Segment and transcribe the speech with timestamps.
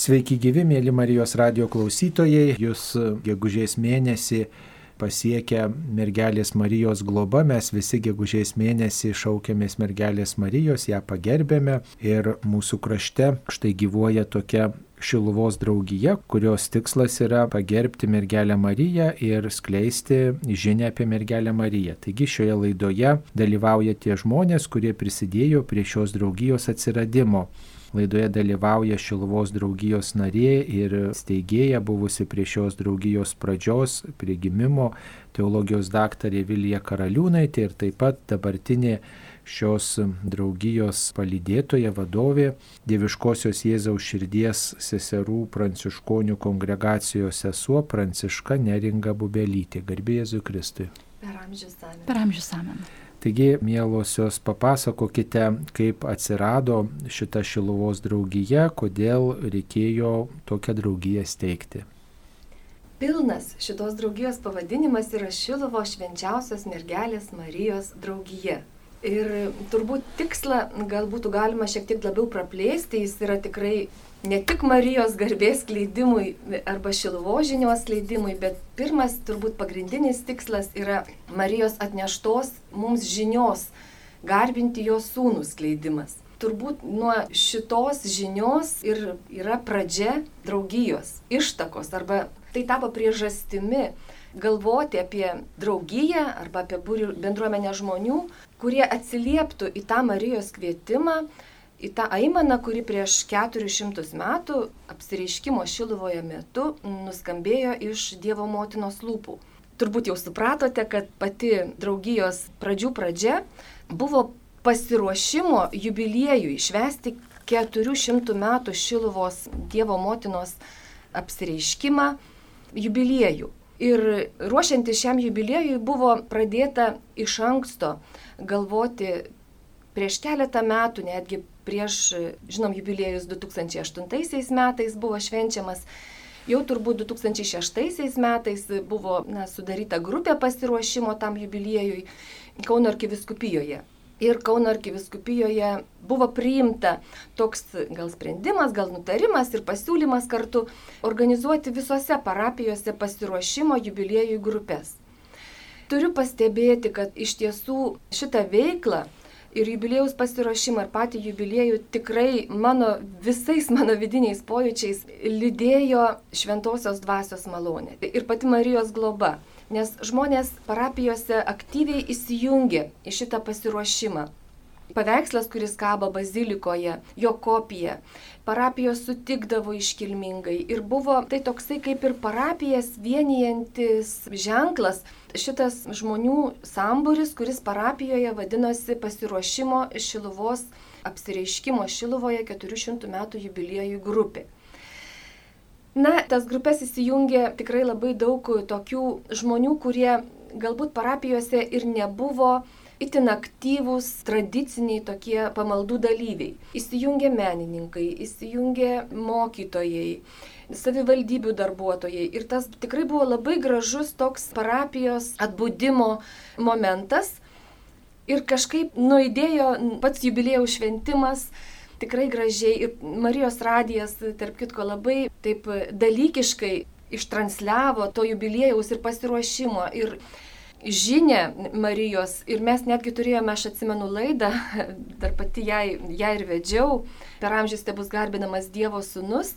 [0.00, 2.54] Sveiki gyvi, mėly Marijos radio klausytojai.
[2.56, 4.46] Jūs gegužės mėnesį
[4.96, 12.78] pasiekę mergelės Marijos globa, mes visi gegužės mėnesį šaukėmės mergelės Marijos, ją pagerbėme ir mūsų
[12.86, 14.70] krašte štai gyvuoja tokia
[15.04, 21.98] Šiluvos draugija, kurios tikslas yra pagerbti mergelę Mariją ir skleisti žinę apie mergelę Mariją.
[22.00, 27.50] Taigi šioje laidoje dalyvauja tie žmonės, kurie prisidėjo prie šios draugijos atsiradimo.
[27.90, 34.92] Laidoje dalyvauja Šiluvos draugijos narė ir steigėja buvusi prie šios draugijos pradžios, prie gimimo,
[35.34, 39.00] teologijos daktarė Vilija Karaliūnaitė ir taip pat dabartinė
[39.42, 42.52] šios draugijos palydėtoja, vadovė,
[42.86, 49.82] Dieviškosios Jėzaus širdies seserų pranciškonių kongregacijos sesuo Pranciška Neringa Bubelytė.
[49.86, 50.90] Garbė Jėzui Kristui.
[51.20, 52.02] Per amžius amen.
[52.06, 52.84] Per amžius amen.
[53.20, 60.12] Taigi, mielosios, papasakokite, kaip atsirado šita Šiluvos draugija, kodėl reikėjo
[60.48, 61.82] tokią draugiją steigti.
[63.00, 68.62] Pilnas šitos draugijos pavadinimas yra Šiluvo švenčiausios mergelės Marijos draugija.
[69.00, 73.88] Ir turbūt tikslą gal būtų galima šiek tiek labiau praplėsti, jis yra tikrai
[74.28, 76.34] ne tik Marijos garbės kleidimui
[76.68, 83.70] arba Šiluvo žinios kleidimui, bet pirmas turbūt pagrindinis tikslas yra Marijos atneštos mums žinios,
[84.20, 86.18] garbinti jos sūnų skleidimas.
[86.40, 93.94] Turbūt nuo šitos žinios ir yra pradžia draugijos, ištakos arba tai tapo priežastimi
[94.34, 95.28] galvoti apie
[95.58, 98.18] draugiją arba apie būrių bendruomenę žmonių,
[98.62, 101.16] kurie atsilieptų į tą Marijos kvietimą,
[101.80, 109.38] į tą aimaną, kuri prieš 400 metų apsireiškimo Šiluvoje metu nuskambėjo iš Dievo motinos lūpų.
[109.80, 113.40] Turbūt jau supratote, kad pati draugijos pradžių pradžia
[113.88, 114.28] buvo
[114.62, 117.14] pasiruošimo jubiliejui švesti
[117.48, 120.52] 400 metų Šiluvos Dievo motinos
[121.16, 122.12] apsireiškimą
[122.76, 123.48] jubiliejų.
[123.80, 124.02] Ir
[124.52, 127.94] ruošiantis šiam jubiliejui buvo pradėta iš anksto
[128.36, 129.12] galvoti
[129.96, 132.00] prieš keletą metų, netgi prieš,
[132.48, 135.86] žinom, jubiliejus 2008 metais buvo švenčiamas.
[136.48, 142.04] Jau turbūt 2006 metais buvo na, sudaryta grupė pasiruošimo tam jubiliejui
[142.66, 143.80] Kauno arkiviskupijoje
[144.20, 145.70] ir Kauno arkiviskupijoje
[146.08, 146.98] buvo priimta
[147.36, 150.66] toks gal sprendimas, gal nutarimas ir pasiūlymas kartu
[151.06, 154.96] organizuoti visose parapijose pasiruošimo jubiliejui grupės.
[155.90, 157.78] Turiu pastebėti, kad iš tiesų
[158.14, 159.06] šitą veiklą
[159.54, 162.92] ir jubiliejus pasiruošimą ir patį jubiliejų tikrai mano
[163.24, 166.04] visais mano vidiniais pojūčiais lydėjo
[166.42, 169.38] šventosios dvasios malonė ir pati Marijos globa
[169.70, 174.28] nes žmonės parapijose aktyviai įsijungė į šitą pasiruošimą.
[174.94, 178.00] Paveikslas, kuris kabo bazilikoje, jo kopija,
[178.44, 184.10] parapijos sutikdavo iškilmingai ir buvo tai toksai kaip ir parapijas vienijantis
[184.44, 185.04] ženklas,
[185.38, 190.66] šitas žmonių samburis, kuris parapijoje vadinosi pasiruošimo Šiluvos
[191.06, 194.48] apsireiškimo Šiluvoje 400 metų jubiliejų grupė.
[195.98, 200.20] Na, tas grupės įsijungė tikrai labai daug tokių žmonių, kurie
[200.54, 202.60] galbūt parapijose ir nebuvo
[203.00, 206.54] itin aktyvūs tradiciniai tokie pamaldų dalyviai.
[206.76, 210.20] Įsijungė menininkai, įsijungė mokytojai,
[210.70, 212.28] savivaldybių darbuotojai.
[212.38, 216.20] Ir tas tikrai buvo labai gražus toks parapijos atbūdimo
[216.60, 217.32] momentas.
[218.30, 219.72] Ir kažkaip nuėdėjo
[220.04, 221.48] pats jubilėjų šventimas,
[222.00, 226.74] tikrai gražiai ir Marijos radijas, tarp kitko, labai taip dalykiškai
[227.10, 229.88] ištransliavo to jubiliejaus ir pasiruošimo.
[229.94, 230.16] Ir
[230.84, 231.42] žinę
[231.74, 234.50] Marijos ir mes netgi turėjome, aš atsimenu laidą,
[235.20, 235.82] dar pati ją,
[236.22, 237.04] ją ir vedžiau,
[237.42, 239.54] per amžius te bus garbinamas Dievo sūnus.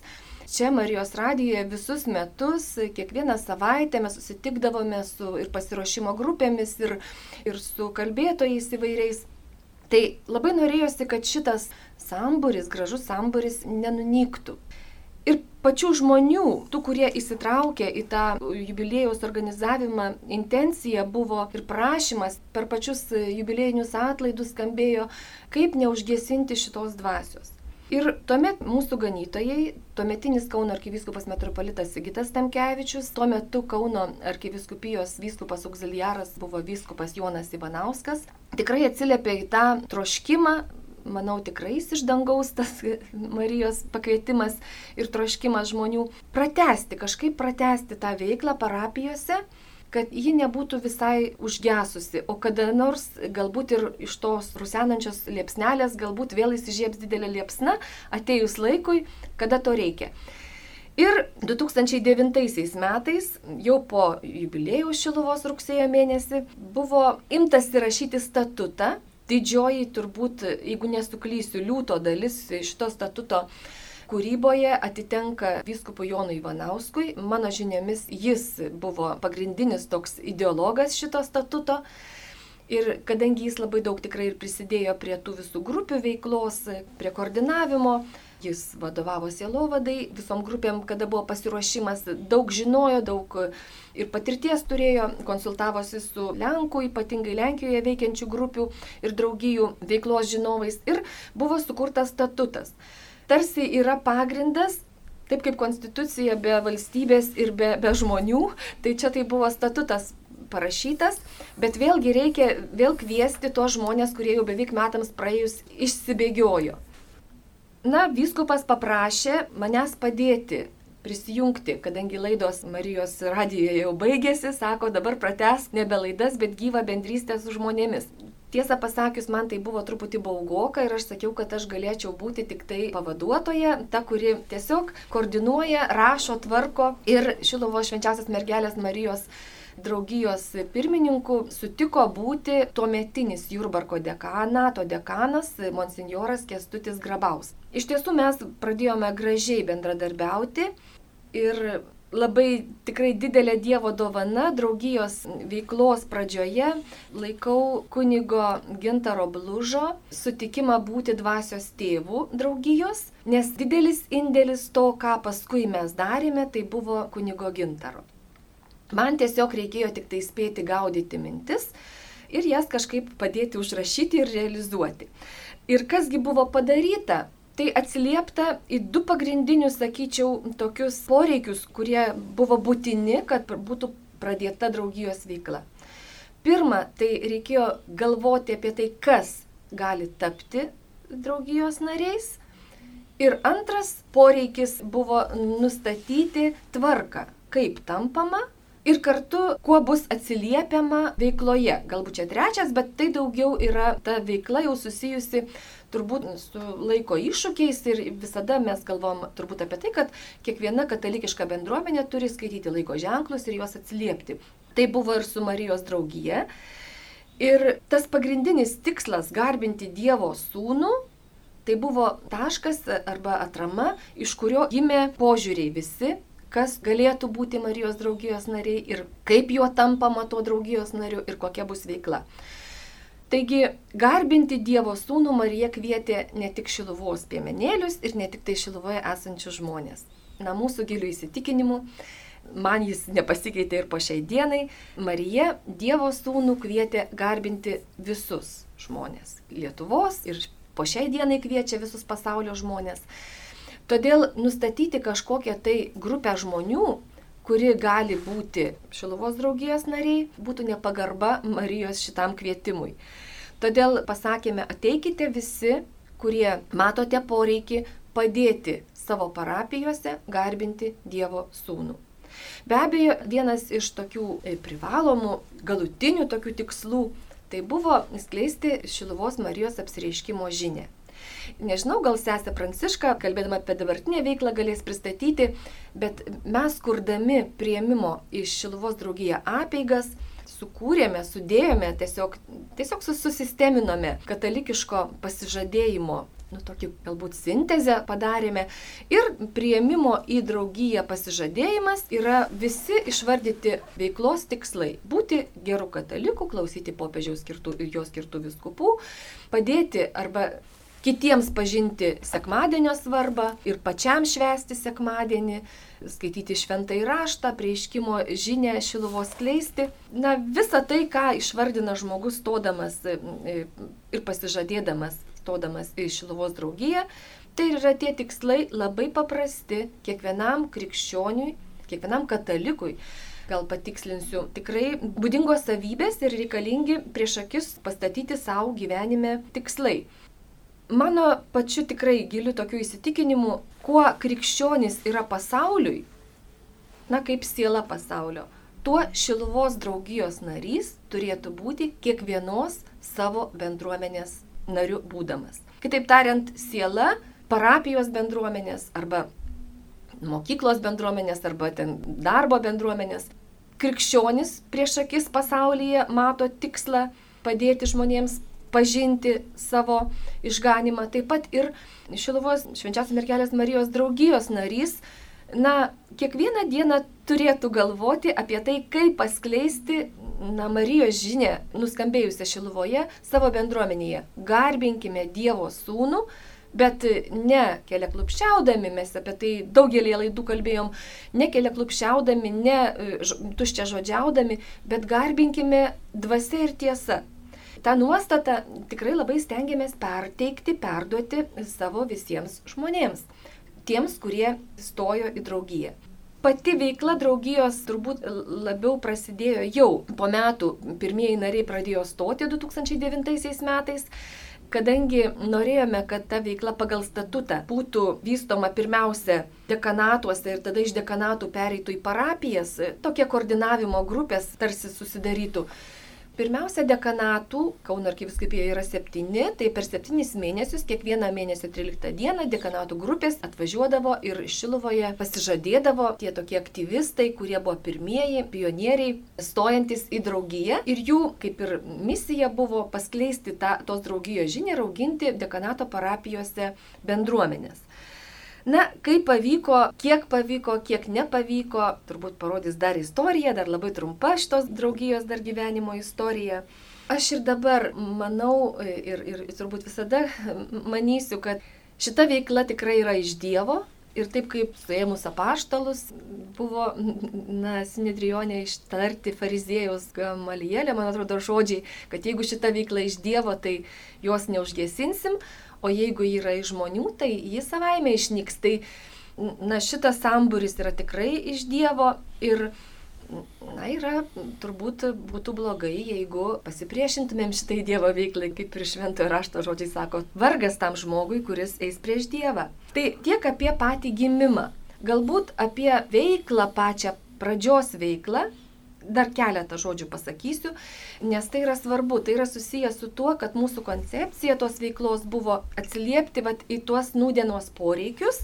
[0.54, 2.66] Čia Marijos radijoje visus metus,
[2.96, 6.98] kiekvieną savaitę mes susitikdavome su ir pasiruošimo grupėmis, ir,
[7.48, 9.24] ir su kalbėtojais įvairiais.
[9.94, 11.68] Tai labai norėjosi, kad šitas
[12.02, 14.56] samburis, gražus samburis nenunyktų.
[15.30, 22.66] Ir pačių žmonių, tų, kurie įsitraukė į tą jubilėjaus organizavimą, intencija buvo ir prašymas per
[22.74, 25.12] pačius jubilėjinius atlaidus skambėjo,
[25.54, 27.54] kaip neužgesinti šitos dvasios.
[27.92, 35.68] Ir tuomet mūsų ganytojai, tuometinis Kauno arkivyskupas metropolitas Sigitas Tamkevičius, tuo metu Kauno arkiviskupijos vyskupas
[35.68, 38.24] auxiliaras buvo vyskupas Jonas Ivanauskas,
[38.56, 40.56] tikrai atsiliepė į tą troškimą
[41.06, 42.80] manau, tikrai iš dangaus tas
[43.38, 44.58] Marijos pakvietimas
[45.00, 49.44] ir troškimas žmonių pratesti, kažkaip pratesti tą veiklą parapijose,
[49.94, 53.06] kad ji nebūtų visai užgesusi, o kada nors
[53.36, 57.78] galbūt ir iš tos rusenančios liepsnelės galbūt vėl įsižiebs didelė liepsna,
[58.14, 59.04] atėjus laikui,
[59.38, 60.10] kada to reikia.
[60.98, 63.30] Ir 2009 metais,
[63.66, 66.44] jau po jubilėjų Šiluvos rugsėjo mėnesį,
[66.76, 69.00] buvo imtas įrašyti statutą.
[69.32, 73.46] Didžioji turbūt, jeigu nesuklysiu, liūto dalis šito statuto
[74.14, 77.16] kūryboje atitenka vyskupui Jonui Ivanauskui.
[77.18, 81.82] Mano žiniomis jis buvo pagrindinis toks ideologas šito statuto.
[82.72, 86.62] Ir kadangi jis labai daug tikrai ir prisidėjo prie tų visų grupių veiklos,
[87.02, 87.98] prie koordinavimo,
[88.46, 93.38] jis vadovavo sielovadai, visom grupėm, kada buvo pasiruošimas, daug žinojo, daug
[93.98, 98.70] ir patirties turėjo, konsultavosi su Lenkų, ypatingai Lenkijoje veikiančių grupių
[99.04, 101.04] ir draugijų veiklos žinovais ir
[101.36, 102.78] buvo sukurtas statutas
[103.28, 104.80] tarsi yra pagrindas,
[105.30, 108.44] taip kaip konstitucija be valstybės ir be, be žmonių,
[108.84, 110.12] tai čia tai buvo statutas
[110.54, 111.18] parašytas,
[111.58, 116.78] bet vėlgi reikia vėl kviesti tos žmonės, kurie jau beveik metams praėjus išsibėgiojo.
[117.84, 120.68] Na, vyskupas paprašė manęs padėti
[121.04, 127.36] prisijungti, kadangi laidos Marijos radijoje jau baigėsi, sako, dabar prates nebe laidas, bet gyvą bendrystę
[127.44, 128.08] su žmonėmis.
[128.54, 132.68] Tiesą pasakius, man tai buvo truputį baugoka ir aš sakiau, kad aš galėčiau būti tik
[132.70, 139.26] tai pavaduotoja, ta, kuri tiesiog koordinuoja, rašo, tvarko ir Šilovo švenčiausias mergelės Marijos
[139.82, 147.56] draugijos pirmininku sutiko būti tuometinis Jurbarko dekanato dekanas monsinjoras Kestutis Grabaus.
[147.74, 150.70] Iš tiesų mes pradėjome gražiai bendradarbiauti
[151.34, 151.64] ir
[152.14, 156.70] labai tikrai didelė Dievo dovana draugijos veiklos pradžioje
[157.18, 158.46] laikau kunigo
[158.82, 166.46] Gintaro Blužo sutikimą būti dvasios tėvų draugijos, nes didelis indėlis to, ką paskui mes darėme,
[166.54, 168.04] tai buvo kunigo Gintaro.
[168.94, 171.72] Man tiesiog reikėjo tik tai spėti gaudyti mintis
[172.30, 175.10] ir jas kažkaip padėti užrašyti ir realizuoti.
[175.72, 177.26] Ir kasgi buvo padaryta,
[177.58, 182.08] tai atsiliepta į du pagrindinius, sakyčiau, tokius poreikius, kurie
[182.38, 183.92] buvo būtini, kad būtų
[184.24, 185.62] pradėta draugijos veikla.
[186.44, 187.68] Pirma, tai reikėjo
[188.00, 190.68] galvoti apie tai, kas gali tapti
[191.10, 192.34] draugijos nariais.
[193.22, 198.42] Ir antras poreikis buvo nustatyti tvarką, kaip tampama
[198.86, 201.80] ir kartu, kuo bus atsiliepiama veikloje.
[201.90, 205.46] Galbūt čia trečias, bet tai daugiau yra ta veikla jau susijusi
[205.94, 210.14] turbūt su laiko iššūkiais ir visada mes galvom turbūt apie tai, kad
[210.46, 214.40] kiekviena katalikiška bendruomenė turi skaityti laiko ženklus ir juos atsiliepti.
[214.74, 216.48] Tai buvo ir su Marijos draugija.
[217.42, 220.92] Ir tas pagrindinis tikslas- garbinti Dievo sūnų,
[221.66, 226.18] tai buvo taškas arba atrama, iš kurio gimė požiūriai visi,
[226.54, 231.66] kas galėtų būti Marijos draugijos nariai ir kaip juo tampama to draugijos nariu ir kokia
[231.70, 232.22] bus veikla.
[233.34, 233.64] Taigi,
[233.98, 239.58] garbinti Dievo sūnų Marija kvietė ne tik šiluvos piemenėlius ir ne tik tai šiluvoje esančius
[239.58, 240.04] žmonės.
[240.44, 241.80] Na, mūsų gilių įsitikinimų,
[242.54, 244.68] man jis nepasikeitė ir po šiai dienai,
[244.98, 249.40] Marija Dievo sūnų kvietė garbinti visus žmonės.
[249.50, 250.44] Lietuvos ir
[250.78, 253.02] po šiai dienai kviečia visus pasaulio žmonės.
[253.92, 256.86] Todėl nustatyti kažkokią tai grupę žmonių,
[257.44, 262.94] kuri gali būti Šiluvos draugijos nariai, būtų nepagarba Marijos šitam kvietimui.
[263.64, 265.82] Todėl pasakėme, ateikite visi,
[266.20, 267.84] kurie matote poreikį
[268.16, 272.00] padėti savo parapijose garbinti Dievo sūnų.
[272.66, 275.38] Be abejo, vienas iš tokių e, privalomų,
[275.68, 277.04] galutinių tokių tikslų
[277.52, 280.88] tai buvo skleisti Šiluvos Marijos apsireiškimo žinę.
[281.64, 285.54] Nežinau, gal sesė Pranciška, kalbėdama apie dabartinę veiklą, galės pristatyti,
[285.96, 290.12] bet mes kurdami prieimimo iš Šiluvos draugiją apeigas,
[290.54, 292.38] sukūrėme, sudėjome, tiesiog,
[292.78, 296.24] tiesiog susisteminome katalikiško pasižadėjimo
[296.54, 298.68] nu, tokį galbūt sintezę padarėme.
[299.14, 304.94] Ir prieimimo į draugiją pasižadėjimas yra visi išvardyti veiklos tikslai.
[305.10, 308.98] Būti gerų katalikų, klausyti popiežiaus skirtų ir jos skirtų viskupų,
[309.54, 310.52] padėti arba
[311.04, 315.60] kitiems pažinti sekmadienio svarbą ir pačiam švęsti sekmadienį,
[316.16, 319.90] skaityti šventą įraštą, prieiškimo žinę šiluvos kleisti.
[320.16, 323.18] Na, visa tai, ką išvardina žmogus stodamas e,
[324.16, 327.04] ir pasižadėdamas stodamas į šiluvos draugiją,
[327.60, 331.58] tai yra tie tikslai labai paprasti kiekvienam krikščioniui,
[331.92, 332.96] kiekvienam katalikui
[333.50, 340.06] gal patikslinsiu, tikrai būdingos savybės ir reikalingi prieš akis pastatyti savo gyvenime tikslai
[340.90, 346.04] mano pačiu tikrai giliu tokių įsitikinimų, kuo krikščionis yra pasauliui,
[347.12, 348.48] na kaip siela pasaulio,
[348.84, 355.62] tuo Šiluvos draugijos narys turėtų būti kiekvienos savo bendruomenės nariu būdamas.
[355.84, 357.16] Kitaip tariant, siela
[357.52, 359.28] parapijos bendruomenės arba
[360.24, 363.28] mokyklos bendruomenės arba ten darbo bendruomenės.
[363.82, 367.10] Krikščionis prieš akis pasaulyje mato tikslą
[367.44, 368.40] padėti žmonėms
[368.74, 370.00] pažinti savo
[370.46, 371.08] išganimą.
[371.14, 371.72] Taip pat ir
[372.14, 374.98] Šiluvos švenčiausios mergelės Marijos draugijos narys,
[375.54, 380.08] na, kiekvieną dieną turėtų galvoti apie tai, kaip paskleisti
[380.42, 384.26] na, Marijos žinę nuskambėjusią Šiluvoje savo bendruomenėje.
[384.50, 386.26] Garbinkime Dievo sūnų,
[386.74, 390.88] Bet ne kelia klupščiaudami, mes apie tai daugelį laidų kalbėjom,
[391.38, 393.18] ne kelia klupščiaudami, ne e,
[393.60, 394.58] tuščia žodžiaudami,
[394.90, 395.84] bet garbinkime
[396.26, 397.20] dvasia ir tiesa.
[397.84, 398.62] Ta nuostata
[398.92, 403.26] tikrai labai stengiamės perteikti, perduoti savo visiems žmonėms,
[403.90, 405.92] tiems, kurie stojo į draugiją.
[406.44, 408.24] Pati veikla draugijos turbūt
[408.68, 414.08] labiau prasidėjo jau po metų, pirmieji nariai pradėjo stoti 2009 metais
[414.74, 421.50] kadangi norėjome, kad ta veikla pagal statutą būtų vystoma pirmiausia dekanatuose ir tada iš dekanatų
[421.54, 425.68] pereitų į parapijas, tokie koordinavimo grupės tarsi susidarytų.
[426.34, 432.98] Pirmiausia, dekanatų, Kauno arkiviskupija yra septyni, tai per septynis mėnesius, kiekvieną mėnesio 13 dieną dekanatų
[433.04, 440.82] grupės atvažiuodavo ir Šilovoje pasižadėdavo tie tokie aktyvistai, kurie buvo pirmieji pionieriai, stojantis į draugiją.
[440.90, 446.74] Ir jų, kaip ir misija, buvo paskleisti tą, tos draugijos žinią ir auginti dekanato parapijose
[447.06, 447.83] bendruomenės.
[448.66, 454.70] Na, kaip pavyko, kiek pavyko, kiek nepavyko, turbūt parodys dar istorija, dar labai trumpa šitos
[454.72, 456.62] draugijos dar gyvenimo istorija.
[457.12, 460.24] Aš ir dabar manau ir, ir turbūt visada
[460.72, 461.60] manysiu, kad
[462.00, 463.84] šita veikla tikrai yra iš Dievo.
[464.14, 466.04] Ir taip kaip suėmus apaštalus
[466.54, 466.92] buvo,
[467.50, 471.82] na, Sinedrionė ištarti fariziejus Gamalielė, man atrodo, žodžiai,
[472.14, 473.80] kad jeigu šita veikla iš Dievo, tai
[474.22, 475.40] jos neužgesinsim,
[475.84, 478.58] o jeigu yra iš žmonių, tai jis savaime išnyks.
[478.64, 478.74] Tai
[479.60, 482.14] na, šitas samburis yra tikrai iš Dievo
[482.44, 482.72] ir
[483.30, 484.24] na, yra,
[484.62, 490.78] turbūt būtų blogai, jeigu pasipriešintumėm šitai Dievo veiklai, kaip ir šventojo rašto žodžiai sako, vargas
[490.82, 492.70] tam žmogui, kuris eis prieš Dievą.
[492.96, 494.70] Tai tiek apie patį gimimą.
[495.04, 498.46] Galbūt apie veiklą pačią, pradžios veiklą,
[499.10, 500.74] dar keletą žodžių pasakysiu,
[501.22, 505.64] nes tai yra svarbu, tai yra susijęs su tuo, kad mūsų koncepcija tos veiklos buvo
[505.80, 508.44] atsiliepti vat, į tuos nūdienos poreikius.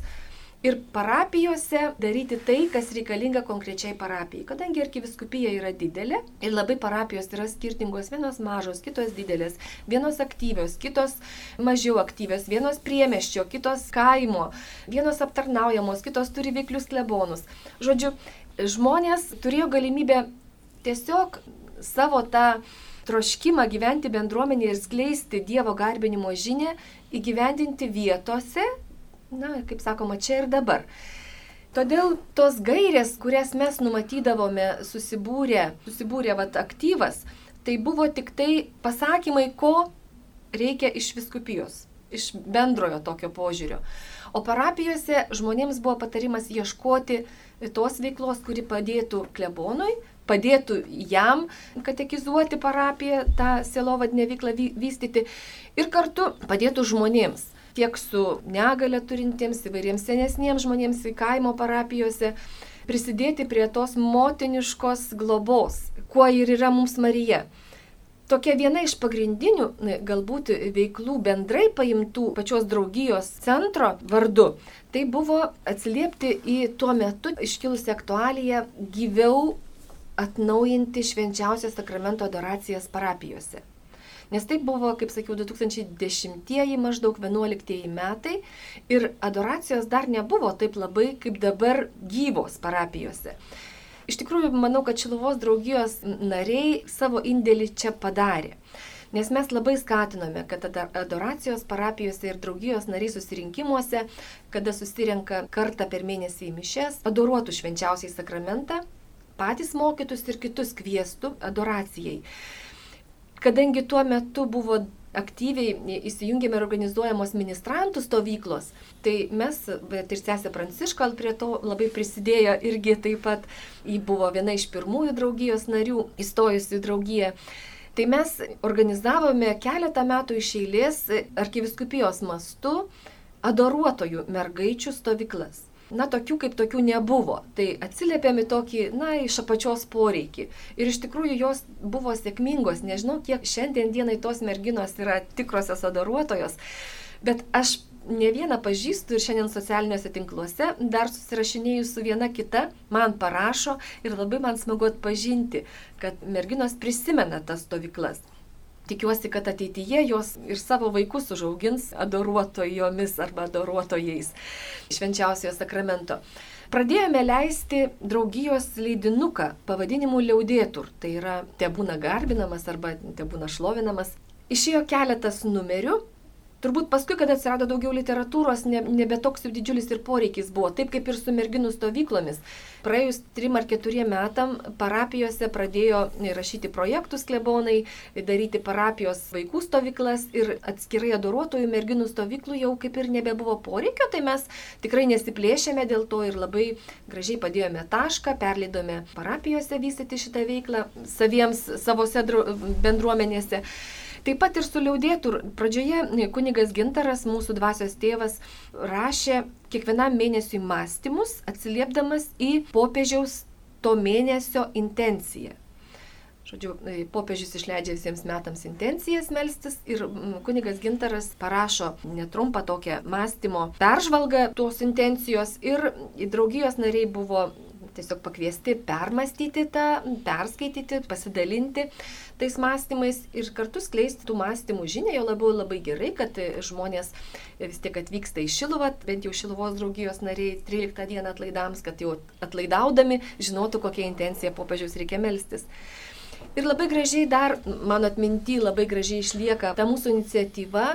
[0.59, 4.43] Ir parapijose daryti tai, kas reikalinga konkrečiai parapijai.
[4.49, 9.55] Kadangi arkiviskupija yra didelė ir labai parapijos yra skirtingos, vienos mažos, kitos didelės,
[9.87, 11.15] vienos aktyvios, kitos
[11.63, 14.49] mažiau aktyvios, vienos priemeščio, kitos kaimo,
[14.91, 17.47] vienos aptarnaujamos, kitos turi veiklius klebonus.
[17.79, 18.11] Žodžiu,
[18.59, 20.25] žmonės turėjo galimybę
[20.85, 21.39] tiesiog
[21.81, 22.59] savo tą
[23.09, 26.75] troškimą gyventi bendruomenėje ir skleisti Dievo garbinimo žinę
[27.15, 28.65] įgyvendinti vietose,
[29.31, 30.85] na, kaip sakoma, čia ir dabar.
[31.73, 37.23] Todėl tos gairės, kurias mes numatydavome susibūrę, susibūrę vat, aktyvas,
[37.65, 39.91] tai buvo tik tai pasakymai, ko
[40.53, 43.83] reikia iš viskupijos, iš bendrojo tokio požiūrio.
[44.33, 47.23] O parapijose žmonėms buvo patarimas ieškoti
[47.75, 49.93] tos veiklos, kuri padėtų klebonui,
[50.29, 50.81] padėtų
[51.11, 51.47] jam
[51.85, 55.25] katekizuoti parapiją, tą selovadinę veiklą vystyti
[55.79, 62.33] ir kartu padėtų žmonėms tiek su negale turintiems įvairiems senesniems žmonėms į kaimo parapijose
[62.89, 65.77] prisidėti prie tos motiniškos globos,
[66.11, 67.45] kuo ir yra mums Marija.
[68.29, 69.69] Tokia viena iš pagrindinių
[70.05, 74.51] galbūt veiklų bendrai paimtų pačios draugijos centro vardu,
[74.93, 75.39] tai buvo
[75.71, 78.65] atsiliepti į tuo metu iškilusią aktualiją
[78.97, 79.55] gyviau
[80.19, 83.63] atnaujinti švenčiausią sakramento adoracijas parapijose.
[84.29, 88.35] Nes tai buvo, kaip sakiau, 2010 maždaug 11 metai
[88.89, 93.33] ir adoracijos dar nebuvo taip labai kaip dabar gyvos parapijose.
[94.09, 98.55] Iš tikrųjų, manau, kad Šiluvos draugijos nariai savo indėlį čia padarė.
[99.13, 104.03] Nes mes labai skatinome, kad adoracijos parapijose ir draugijos nariai susirinkimuose,
[104.53, 108.83] kada susirenka kartą per mėnesį į mišes, adoruotų švenčiausiai sakramentą
[109.39, 112.19] patys mokytus ir kitus kvieštų adoracijai.
[113.39, 114.81] Kadangi tuo metu buvo
[115.15, 118.69] aktyviai įsijungėme organizuojamos ministrantų stovyklos,
[119.05, 119.57] tai mes,
[119.89, 123.47] bet ir sesė Pranciška prie to labai prisidėjo irgi taip pat,
[123.85, 127.31] ji buvo viena iš pirmųjų draugijos narių įstojusių draugiją.
[127.97, 131.01] Tai mes organizavome keletą metų iš eilės
[131.41, 132.75] arkiviskupijos mastu
[133.41, 135.68] adoruotojų mergaičių stovyklas.
[135.91, 137.39] Na, tokių kaip tokių nebuvo.
[137.57, 140.47] Tai atsiliepėm į tokį, na, iš apačios poreikį.
[140.77, 142.83] Ir iš tikrųjų jos buvo sėkmingos.
[142.85, 146.57] Nežinau, kiek šiandien dienai tos merginos yra tikrosios adoruotojos.
[147.25, 147.79] Bet aš
[148.09, 153.77] ne vieną pažįstu ir šiandien socialiniuose tinkluose dar susirašinėjau su viena kita, man parašo
[154.07, 155.65] ir labai man smagu atpažinti,
[156.01, 158.23] kad merginos prisimena tas stovyklas.
[158.89, 164.31] Tikiuosi, kad ateityje jos ir savo vaikus užaugins adoruotojomis arba adoruotojais
[164.95, 166.17] švenčiausiojo sakramento.
[166.73, 174.15] Pradėjome leisti draugijos leidinuką pavadinimu Liaudėtur, tai yra te būna garbinamas arba te būna šlovinamas.
[174.53, 175.99] Išėjo keletas numerių
[176.59, 180.89] Turbūt paskui, kada atsirado daugiau literatūros, ne, nebe toks jau didžiulis ir poreikis buvo, taip
[180.91, 182.41] kaip ir su merginų stovyklomis.
[182.83, 186.01] Praėjus trim ar keturiem metam parapijose pradėjo
[186.35, 187.77] rašyti projektus klebonai,
[188.27, 194.19] daryti parapijos vaikų stovyklas ir atskirai adoruotojų merginų stovyklų jau kaip ir nebebuvo poreikio, tai
[194.27, 194.43] mes
[194.83, 196.67] tikrai nesiplėšėme dėl to ir labai
[197.07, 202.27] gražiai padėjome tašką, perleidome parapijose vystyti šitą veiklą saviems savose
[202.83, 203.63] bendruomenėse.
[204.29, 205.29] Taip pat ir su liaudėtų.
[205.57, 208.35] Pradžioje kunigas Gintaras, mūsų dvasios tėvas,
[208.77, 209.39] rašė
[209.73, 213.39] kiekvienam mėnesiui mąstymus, atsiliepdamas į popiežiaus
[213.81, 215.55] to mėnesio intenciją.
[216.45, 220.05] Žodžiu, e, popiežius išleidžia visiems metams intencijas melstis ir
[220.45, 225.89] kunigas Gintaras parašo netrumpą tokią mąstymo peržvalgą tos intencijos ir
[226.21, 227.47] draugijos nariai buvo
[227.99, 229.85] tiesiog pakviesti permastyti tą,
[230.25, 231.89] perskaityti, pasidalinti
[232.39, 237.11] tais mąstymais ir kartu skleisti tų mąstymų žinią, jo labiau labai gerai, kad žmonės
[237.59, 242.15] vis tiek atvyksta į Šiluvą, bent jau Šiluvos draugijos nariai 13 dieną atlaidams, kad jau
[242.43, 245.67] atlaidaudami žinotų, kokia intencija popiežiaus reikia melstis.
[246.57, 250.93] Ir labai gražiai dar, mano atminty, labai gražiai išlieka ta mūsų iniciatyva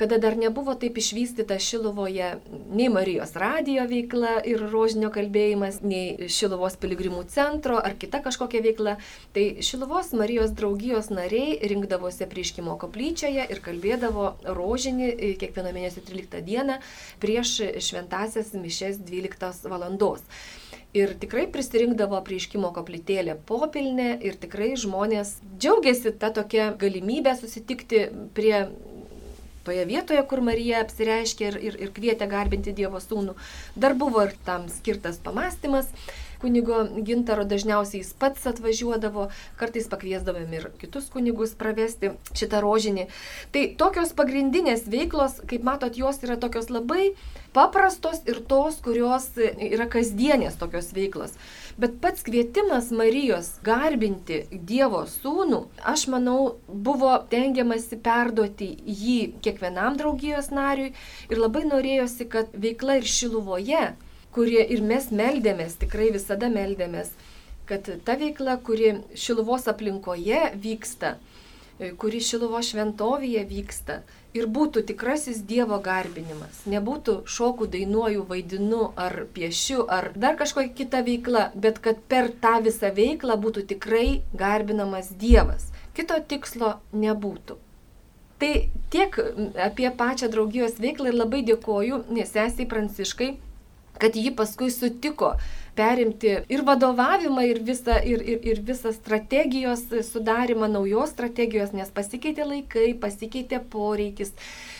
[0.00, 2.30] kada dar nebuvo taip išvystyta Šilovoje
[2.72, 8.96] nei Marijos radijo veikla ir rožinio kalbėjimas, nei Šilovos piligrimų centro ar kita kažkokia veikla,
[9.36, 16.80] tai Šilovos Marijos draugijos nariai rinkdavosi prieškimo koplyčioje ir kalbėdavo rožinį kiekvieną mėnesio 13 dieną
[17.20, 17.58] prieš
[17.90, 20.24] šventasias mišes 12 valandos.
[20.96, 28.64] Ir tikrai prisirinkdavo prieškimo koplytėlę popilnę ir tikrai žmonės džiaugiasi tą tokią galimybę susitikti prie
[29.64, 33.36] toje vietoje, kur Marija apsireiškė ir, ir, ir kvietė garbinti Dievo sūnų.
[33.76, 35.90] Dar buvo ir tam skirtas pamastymas.
[36.40, 39.26] Kunigo gintaro dažniausiai jis pats atvažiuodavo,
[39.60, 43.10] kartais pakviesdavome ir kitus kunigus pravesti šitą rožinį.
[43.52, 47.10] Tai tokios pagrindinės veiklos, kaip matot, jos yra tokios labai
[47.52, 51.36] paprastos ir tos, kurios yra kasdienės tokios veiklos.
[51.80, 55.60] Bet pats kvietimas Marijos garbinti Dievo sūnų,
[55.92, 60.90] aš manau, buvo tengiamasi perduoti jį kiekvienam draugijos nariui
[61.32, 63.80] ir labai norėjosi, kad veikla ir šiluvoje,
[64.36, 67.14] kurie ir mes meldėmės, tikrai visada meldėmės,
[67.70, 71.14] kad ta veikla, kuri šiluvos aplinkoje vyksta,
[72.02, 74.02] kuri šiluvo šventovėje vyksta,
[74.34, 76.62] ir būtų tikrasis Dievo garbinimas.
[76.70, 82.58] Nebūtų šokų, dainuoju, vaidinu ar piešiu ar dar kažkokia kita veikla, bet kad per tą
[82.64, 85.70] visą veiklą būtų tikrai garbinamas Dievas.
[85.96, 87.58] Kito tikslo nebūtų.
[88.40, 88.52] Tai
[88.92, 89.16] tiek
[89.60, 93.34] apie pačią draugijos veiklą ir labai dėkoju sesiai Pranciškai,
[94.00, 95.34] kad ji paskui sutiko
[95.80, 102.44] perimti ir vadovavimą, ir visą, ir, ir, ir visą strategijos sudarimą, naujos strategijos, nes pasikeitė
[102.48, 104.34] laikai, pasikeitė poreikis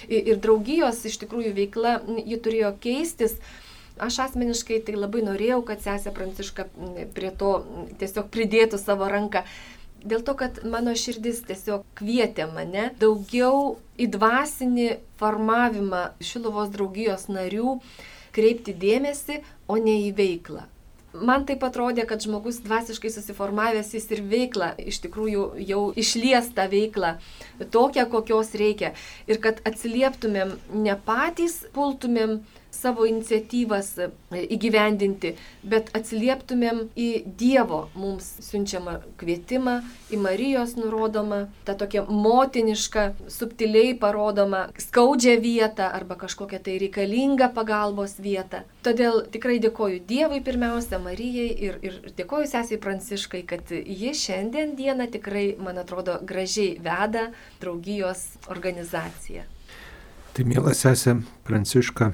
[0.09, 3.39] ir, ir draugijos iš tikrųjų veikla, ji turėjo keistis.
[4.01, 6.65] Aš asmeniškai tai labai norėjau, kad sesė Pranciška
[7.17, 7.51] prie to
[8.01, 9.45] tiesiog pridėtų savo ranką.
[10.01, 14.89] Dėl to, kad mano širdis tiesiog kvietė mane daugiau į dvasinį
[15.21, 17.77] formavimą Šilovos draugijos narių
[18.33, 20.65] kreipti dėmesį, o ne į veiklą
[21.15, 26.69] man taip atrodė, kad žmogus dvasiškai susiformavęs jis ir veiklą iš tikrųjų jau išlies tą
[26.71, 27.17] veiklą
[27.75, 28.95] tokią, kokios reikia.
[29.31, 34.09] Ir kad atsilieptumėm ne patys, pultumėm savo iniciatyvas e,
[34.57, 37.09] įgyvendinti, bet atsilieptumėm į
[37.41, 39.81] Dievo mums siunčiamą kvietimą,
[40.11, 48.19] į Marijos nurodomą, tą tokią motinišką, subtiliai parodomą, skaudžią vietą arba kažkokią tai reikalingą pagalbos
[48.23, 48.65] vietą.
[48.87, 55.11] Todėl tikrai dėkoju Dievui pirmiausia, Marijai ir, ir dėkoju sesiai Pranciškai, kad ji šiandien dieną
[55.13, 57.29] tikrai, man atrodo, gražiai veda
[57.61, 59.45] draugijos organizaciją.
[60.31, 62.13] Tai mielas sesė Pranciška,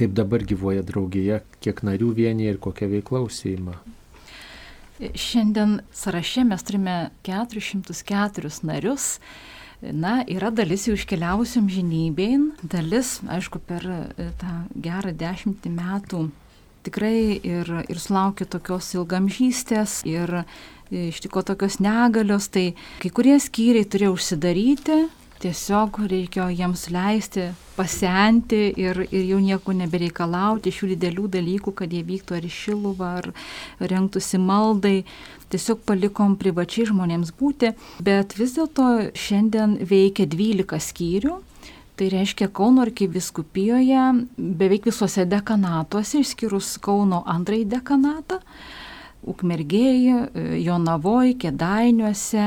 [0.00, 3.76] kaip dabar gyvoja draugija, kiek narių vienyje ir kokia veikla užsieima.
[5.00, 9.16] Šiandien sąraše mes turime 404 narius.
[9.80, 16.26] Na, yra dalis jau iškeliausiam žinybėn, dalis, aišku, per e, tą gerą dešimtį metų
[16.84, 20.42] tikrai ir, ir sulaukė tokios ilgamžystės, ir
[20.90, 25.00] ištiko tokios negalios, tai kai kurie skyriai turėjo užsidaryti,
[25.40, 32.02] tiesiog reikėjo jiems leisti pasenti ir, ir jau nieko nebereikalauti šių didelių dalykų, kad jie
[32.06, 33.30] vyktų ar į šiluvą, ar
[33.92, 34.98] rengtųsi maldai.
[35.50, 37.72] Tiesiog palikom privačiai žmonėms būti,
[38.04, 41.38] bet vis dėlto šiandien veikia 12 skyrių.
[42.00, 44.04] Tai reiškia Kauno arkiviskupijoje
[44.38, 48.38] beveik visuose dekanatuose, išskyrus Kauno antrąjį dekanatą,
[49.28, 50.30] Ukmergėje,
[50.64, 52.46] Jonavoje, Kedainiuose,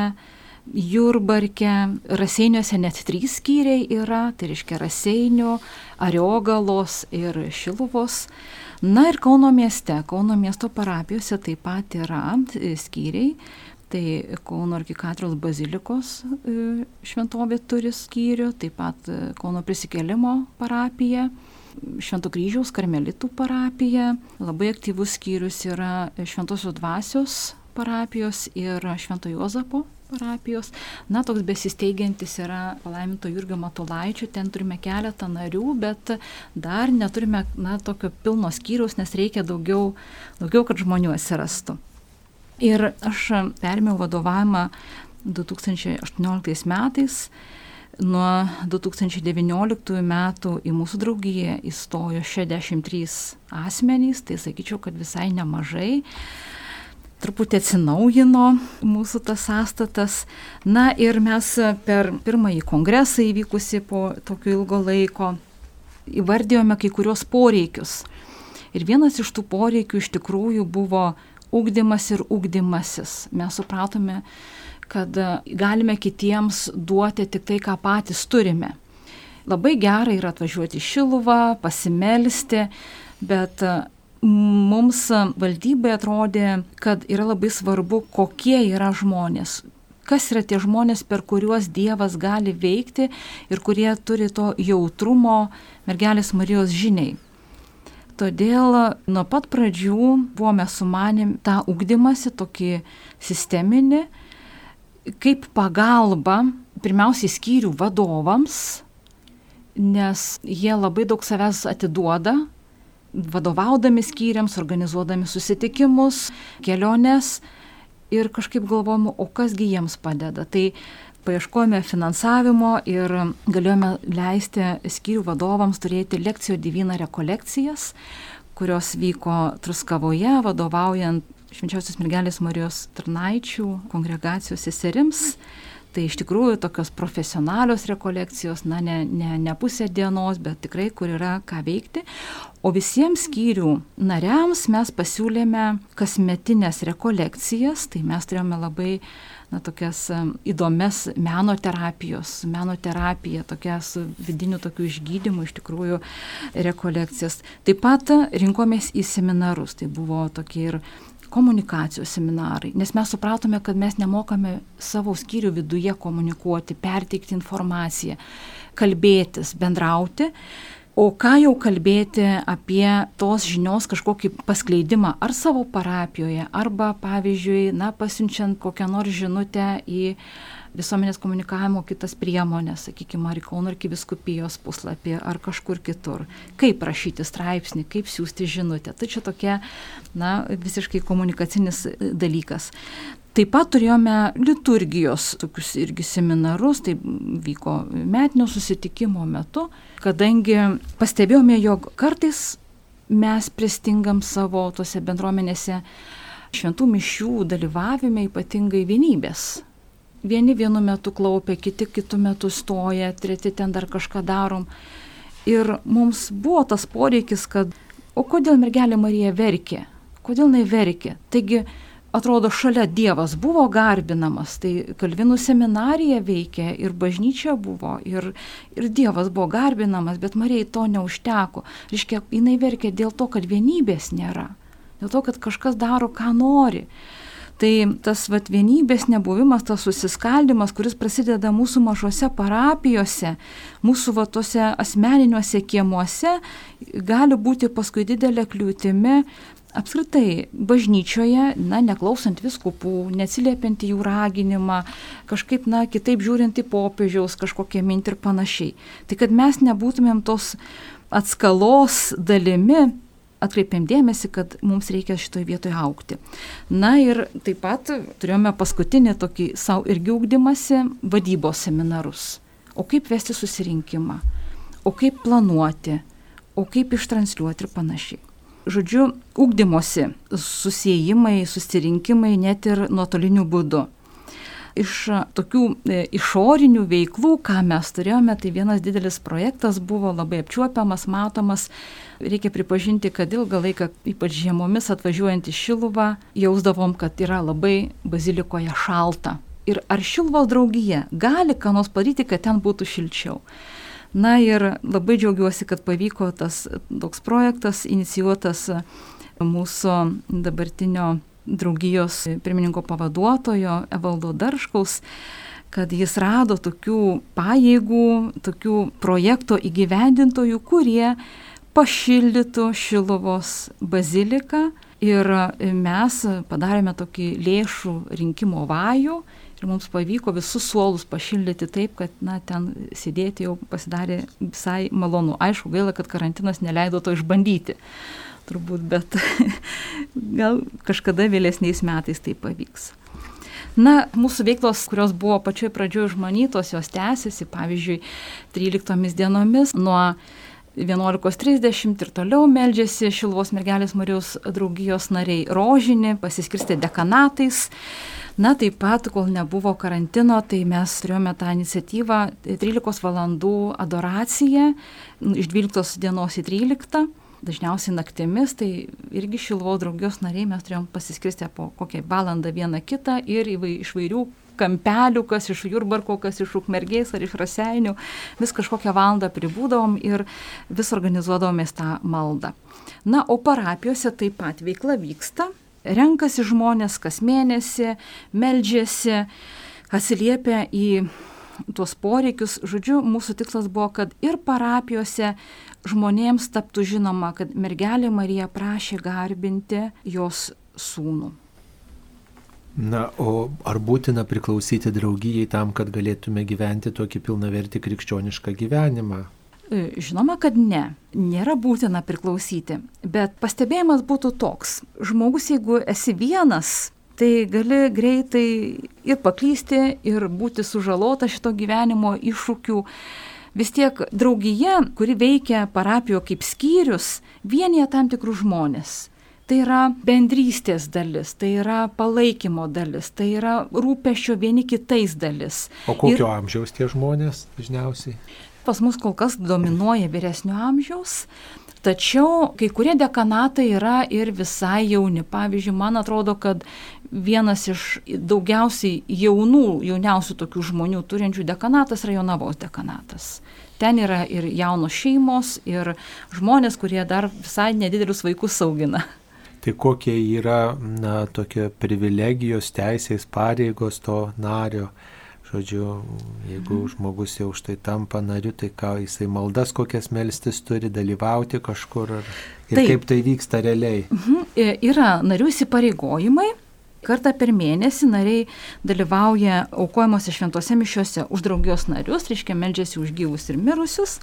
[0.72, 1.72] Jurbarke,
[2.08, 5.58] Raseiniuose net trys skyriai yra, tai reiškia Raseinių,
[6.02, 8.24] Ariogalos ir Šiluvos.
[8.84, 12.38] Na ir Kauno mieste, Kauno miesto parapijose taip pat yra
[12.80, 13.36] skyriai.
[13.92, 14.04] Tai
[14.48, 21.28] Kauno arkikatrijos bazilikos e, šventovė turi skyrių, taip pat e, Kauno prisikėlimo parapija.
[22.02, 24.14] Švento kryžiaus karmelitų parapija.
[24.40, 27.42] Labai aktyvus skyrius yra Šventosios dvasios
[27.76, 30.72] parapijos ir Švento Jozapo parapijos.
[31.10, 36.16] Na, toks besisteigiantis yra palaiminto Jurgio Matulaičio, ten turime keletą narių, bet
[36.56, 39.94] dar neturime, na, tokio pilno skyriaus, nes reikia daugiau,
[40.42, 41.78] daugiau kad žmonių atsirastų.
[42.64, 43.26] Ir aš
[43.60, 44.70] perėmiau vadovavimą
[45.26, 47.28] 2018 metais.
[48.02, 53.04] Nuo 2019 metų į mūsų draugiją įstojo 63
[53.54, 56.02] asmenys, tai sakyčiau, kad visai nemažai
[57.24, 58.48] truputį atsinaujino
[58.84, 60.24] mūsų tas sąstatas.
[60.66, 61.54] Na ir mes
[61.88, 65.34] per pirmąjį kongresą įvykusi po tokio ilgo laiko
[66.12, 68.02] įvardėjome kai kurios poreikius.
[68.74, 71.14] Ir vienas iš tų poreikių iš tikrųjų buvo
[71.54, 73.28] ugdymas ir ugdymasis.
[73.32, 74.22] Mes supratome,
[74.90, 78.74] kad galime kitiems duoti tik tai, ką patys turime.
[79.50, 82.68] Labai gerai yra atvažiuoti į Šiluvą, pasimelsti,
[83.24, 83.64] bet
[84.24, 89.62] mums valdybai atrodė, kad yra labai svarbu, kokie yra žmonės,
[90.08, 93.10] kas yra tie žmonės, per kuriuos Dievas gali veikti
[93.52, 95.50] ir kurie turi to jautrumo
[95.88, 97.18] mergelės Marijos žiniai.
[98.14, 98.76] Todėl
[99.10, 102.84] nuo pat pradžių buvome sumanėm tą ugdymasi tokį
[103.20, 104.04] sisteminį,
[105.24, 106.44] kaip pagalba,
[106.84, 108.84] pirmiausiai skyrių vadovams,
[109.74, 112.36] nes jie labai daug savęs atiduoda
[113.14, 116.32] vadovaudami skyriams, organizuodami susitikimus,
[116.66, 117.40] keliones
[118.14, 120.46] ir kažkaip galvom, o kasgi jiems padeda.
[120.46, 120.72] Tai
[121.24, 123.14] paieškojome finansavimo ir
[123.48, 127.92] galėjome leisti skyrių vadovams turėti lekcijų divina rekolekcijas,
[128.58, 131.24] kurios vyko Truskavoje, vadovaujant
[131.54, 135.36] Švenčiausios mergelės Marijos Tarnaičių kongregacijos seserims.
[135.36, 140.88] Mm Tai iš tikrųjų tokios profesionalios rekolekcijos, na, ne, ne, ne pusė dienos, bet tikrai
[140.90, 142.02] kur yra ką veikti.
[142.66, 145.66] O visiems skyrių nariams mes pasiūlėme
[146.00, 148.96] kasmetinės rekolekcijas, tai mes turėjome labai
[149.52, 150.08] na, tokias
[150.50, 156.02] įdomias meno terapijos, meno terapija, tokia su vidiniu tokiu išgydymu iš tikrųjų
[156.70, 157.42] rekolekcijas.
[157.68, 160.80] Taip pat rinkomės į seminarus, tai buvo tokie ir
[161.34, 168.20] komunikacijos seminarai, nes mes supratome, kad mes nemokame savo skyrių viduje komunikuoti, perteikti informaciją,
[168.78, 170.30] kalbėtis, bendrauti.
[170.94, 172.86] O ką jau kalbėti apie
[173.18, 180.14] tos žinios kažkokį paskleidimą ar savo parapijoje, arba pavyzdžiui, na, pasiunčiant kokią nors žinutę į
[180.78, 186.26] visuomenės komunikavimo kitas priemonės, sakykime, ar į Kauno arkiviskupijos puslapį, ar kažkur kitur.
[186.60, 188.96] Kaip rašyti straipsnį, kaip siūsti žinutę.
[188.98, 189.60] Tai čia tokia,
[190.18, 192.72] na, visiškai komunikacinis dalykas.
[193.34, 199.68] Taip pat turėjome liturgijos tokius irgi seminarus, tai vyko metinio susitikimo metu,
[200.04, 200.60] kadangi
[201.00, 202.60] pastebėjome, jog kartais
[203.10, 205.82] mes pristingam savo tose bendruomenėse
[206.54, 209.64] šventų mišių dalyvavime ypatingai vienybės
[210.24, 214.68] vieni vienu metu klaupia, kiti kitų metų stoja, treti ten dar kažką darom.
[215.50, 217.74] Ir mums buvo tas poreikis, kad
[218.16, 219.84] o kodėl mergelė Marija verkė?
[220.24, 221.18] Kodėl jinai verkė?
[221.34, 221.66] Taigi,
[222.16, 228.32] atrodo, šalia Dievas buvo garbinamas, tai Kalvinų seminarija veikė ir bažnyčia buvo, ir,
[228.78, 231.66] ir Dievas buvo garbinamas, bet Marijai to neužteko.
[231.92, 234.54] Reiškia, jinai verkė dėl to, kad vienybės nėra,
[235.02, 236.86] dėl to, kad kažkas daro, ką nori.
[237.62, 237.72] Tai
[238.04, 243.36] tas vat, vienybės nebuvimas, tas susiskaldimas, kuris prasideda mūsų mažose parapijose,
[243.86, 246.40] mūsų va, tose asmeniniuose kiemuose,
[247.06, 249.22] gali būti paskui didelė kliūtimi
[249.74, 254.84] apskritai bažnyčioje, na, neklausant viskupų, neatsiliepiant jų raginimą,
[255.30, 258.76] kažkaip, na, kitaip žiūrint į popiežiaus kažkokią mintį ir panašiai.
[259.10, 260.54] Tai kad mes nebūtumėm tos
[261.14, 262.92] atskalos dalimi,
[263.44, 266.18] atkreipėm dėmesį, kad mums reikia šitoje vietoje aukti.
[266.70, 272.28] Na ir taip pat turėjome paskutinį tokį savo irgi ūkdymasi vadybos seminarus.
[272.76, 274.20] O kaip vesti susirinkimą,
[274.84, 276.00] o kaip planuoti,
[276.56, 278.22] o kaip ištransliuoti ir panašiai.
[278.64, 279.10] Žodžiu,
[279.44, 280.08] ūkdymosi
[280.40, 283.84] susijimai, susirinkimai net ir nuotoliniu būdu
[284.80, 284.94] iš
[285.38, 291.68] tokių e, išorinių veiklų, ką mes turėjome, tai vienas didelis projektas buvo labai apčiuopiamas, matomas.
[292.24, 296.08] Reikia pripažinti, kad ilgą laiką, ypač žiemomis atvažiuojant į Šiluvą,
[296.40, 299.38] jausdavom, kad yra labai bazilikoje šalta.
[299.68, 303.42] Ir ar Šiluvos draugija gali ką nors padaryti, kad ten būtų šilčiau?
[304.14, 308.68] Na ir labai džiaugiuosi, kad pavyko tas toks projektas inicijuotas
[309.42, 309.96] mūsų
[310.30, 315.02] dabartinio draugijos pirmininko pavaduotojo Evaldo Darškaus,
[315.74, 317.00] kad jis rado tokių
[317.34, 318.10] pajėgų,
[318.46, 321.16] tokių projekto įgyvendintojų, kurie
[321.74, 324.68] pašildytų Šilovos baziliką
[325.04, 325.30] ir
[325.74, 329.22] mes padarėme tokį lėšų rinkimo vajų
[329.58, 335.38] ir mums pavyko visus suolus pašildyti taip, kad na, ten sėdėti jau pasidarė visai malonu.
[335.42, 337.78] Aišku, gaila, kad karantinas neleido to išbandyti
[338.50, 339.16] turbūt, bet
[340.40, 342.92] gal kažkada vėlesniais metais tai pavyks.
[343.80, 348.02] Na, mūsų veiklos, kurios buvo pačioj pradžioje užmanytos, jos tęsiasi, pavyzdžiui,
[348.54, 350.14] 13 dienomis nuo
[350.78, 357.68] 11.30 ir toliau meldžiasi Šilvos mergelės Marijos draugijos nariai rožinį, pasiskirstė dekanatais.
[358.42, 364.72] Na, taip pat, kol nebuvo karantino, tai mes turėjome tą iniciatyvą 13 valandų adoraciją
[365.38, 367.06] iš 12 dienos į 13
[367.44, 373.20] dažniausiai naktimis, tai irgi Šilvo draugijos nariai mes turėjom pasiskirstę po kokią valandą vieną kitą
[373.30, 374.26] ir iš vairių
[374.60, 377.96] kampelių, kas iš Jurbarko, kas iš Ukmergės ar iš Raseinių,
[378.40, 380.26] vis kažkokią valandą pribūdavom ir
[380.70, 382.54] vis organizuodavomės tą maldą.
[383.06, 385.50] Na, o parapijose taip pat veikla vyksta,
[385.84, 387.96] renkasi žmonės kas mėnesį,
[388.32, 389.24] meldžiasi,
[389.94, 390.88] atsiliepia į
[391.76, 392.58] tuos poreikius.
[392.66, 395.36] Žodžiu, mūsų tikslas buvo, kad ir parapijose
[395.90, 401.43] žmonėms taptų žinoma, kad mergelė Marija prašė garbinti jos sūnų.
[402.74, 409.20] Na, o ar būtina priklausyti draugijai tam, kad galėtume gyventi tokį pilnavertį krikščionišką gyvenimą?
[409.70, 414.82] E, žinoma, kad ne, nėra būtina priklausyti, bet pastebėjimas būtų toks.
[414.98, 418.48] Žmogus, jeigu esi vienas, tai gali greitai
[419.06, 422.84] ir paklysti, ir būti sužalota šito gyvenimo iššūkių
[423.54, 429.13] vis tiek draugija, kuri veikia parapijo kaip skyrius, vienyje tam tikrus žmonės.
[429.44, 435.66] Tai yra bendrystės dalis, tai yra palaikymo dalis, tai yra rūpešio vieni kitais dalis.
[435.88, 436.30] O kokio Ir...
[436.38, 438.16] amžiaus tie žmonės dažniausiai?
[438.64, 441.26] Pas mus kol kas dominuoja vyresnio amžiaus,
[441.84, 445.20] Tačiau kai kurie dekanatai yra ir visai jauni.
[445.28, 446.62] Pavyzdžiui, man atrodo, kad
[447.12, 453.28] vienas iš daugiausiai jaunų, jauniausių tokių žmonių turinčių dekanatas yra Jonavos dekanatas.
[453.84, 455.92] Ten yra ir jaunos šeimos, ir
[456.32, 459.04] žmonės, kurie dar visai nedidelius vaikus augina.
[459.64, 464.90] Tai kokie yra, na, tokie privilegijos, teisės, pareigos to nario
[465.54, 466.02] Žodžiu,
[466.50, 466.88] jeigu mhm.
[466.96, 472.16] žmogus jau už tai tampa nariu, tai ką jisai maldas kokias melstis turi, dalyvauti kažkur
[472.18, 472.32] ar,
[472.72, 472.88] ir Taip.
[472.90, 474.08] kaip tai vyksta realiai.
[474.10, 474.48] Mhm.
[474.58, 476.50] E, yra narių įsipareigojimai.
[477.04, 478.48] Kartą per mėnesį nariai
[478.88, 484.22] dalyvauja aukojimuose šventose mišiuose už draugijos narius, reiškia meldžiasi už gyvus ir mirusius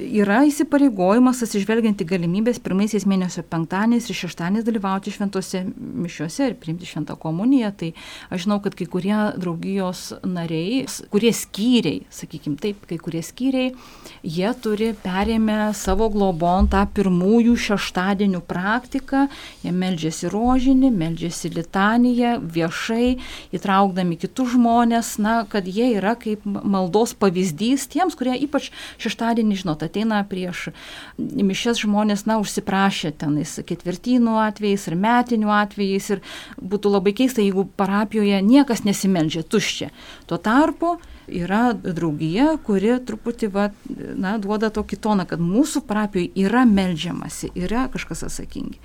[0.00, 6.88] yra įsipareigojimas atsižvelgiant į galimybės pirmaisiais mėnesio penktadieniais ir šeštadieniais dalyvauti šventose mišiuose ir priimti
[6.88, 7.72] šventą komuniją.
[7.76, 7.90] Tai
[8.32, 13.74] aš žinau, kad kai kurie draugijos nariai, kurie skyriai, sakykime taip, kai kurie skyriai,
[14.24, 19.26] jie turi perėmę savo globon tą pirmųjų šeštadienių praktiką,
[19.66, 23.18] jie meldžiasi rožinį, meldžiasi litaniją viešai,
[23.54, 28.70] įtraukdami kitus žmonės, na, kad jie yra kaip maldos pavyzdys tiems, kurie ypač
[29.02, 30.68] šeštadienį, žinot, ateina prieš
[31.18, 36.22] mišes žmonės, na, užsiprašė tenais ketvirtynų atvejais ir metinių atvejais ir
[36.58, 39.90] būtų labai keista, jeigu parapijoje niekas nesimeldžia tuščia.
[40.30, 40.96] Tuo tarpu
[41.32, 43.68] yra draugija, kuri truputį va,
[44.16, 48.80] na, duoda tokį toną, kad mūsų parapijoje yra meldžiamasi, yra kažkas atsakingi.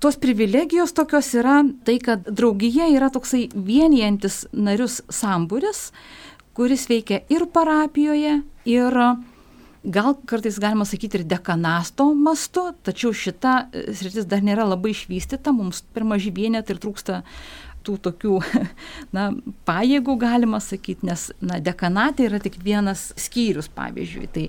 [0.00, 5.92] Tos privilegijos tokios yra tai, kad draugija yra toksai vienijantis narius sambūris,
[6.54, 8.98] kuris veikia ir parapijoje, ir
[9.84, 15.52] gal kartais galima sakyti ir dekanasto mastu, tačiau šita e, sritis dar nėra labai išvystyta,
[15.52, 17.20] mums per maži vienetai ir trūksta
[17.84, 18.38] tų tokių,
[19.16, 19.28] na,
[19.68, 24.28] pajėgų galima sakyti, nes, na, dekanatė yra tik vienas skyrius, pavyzdžiui.
[24.34, 24.44] Tai,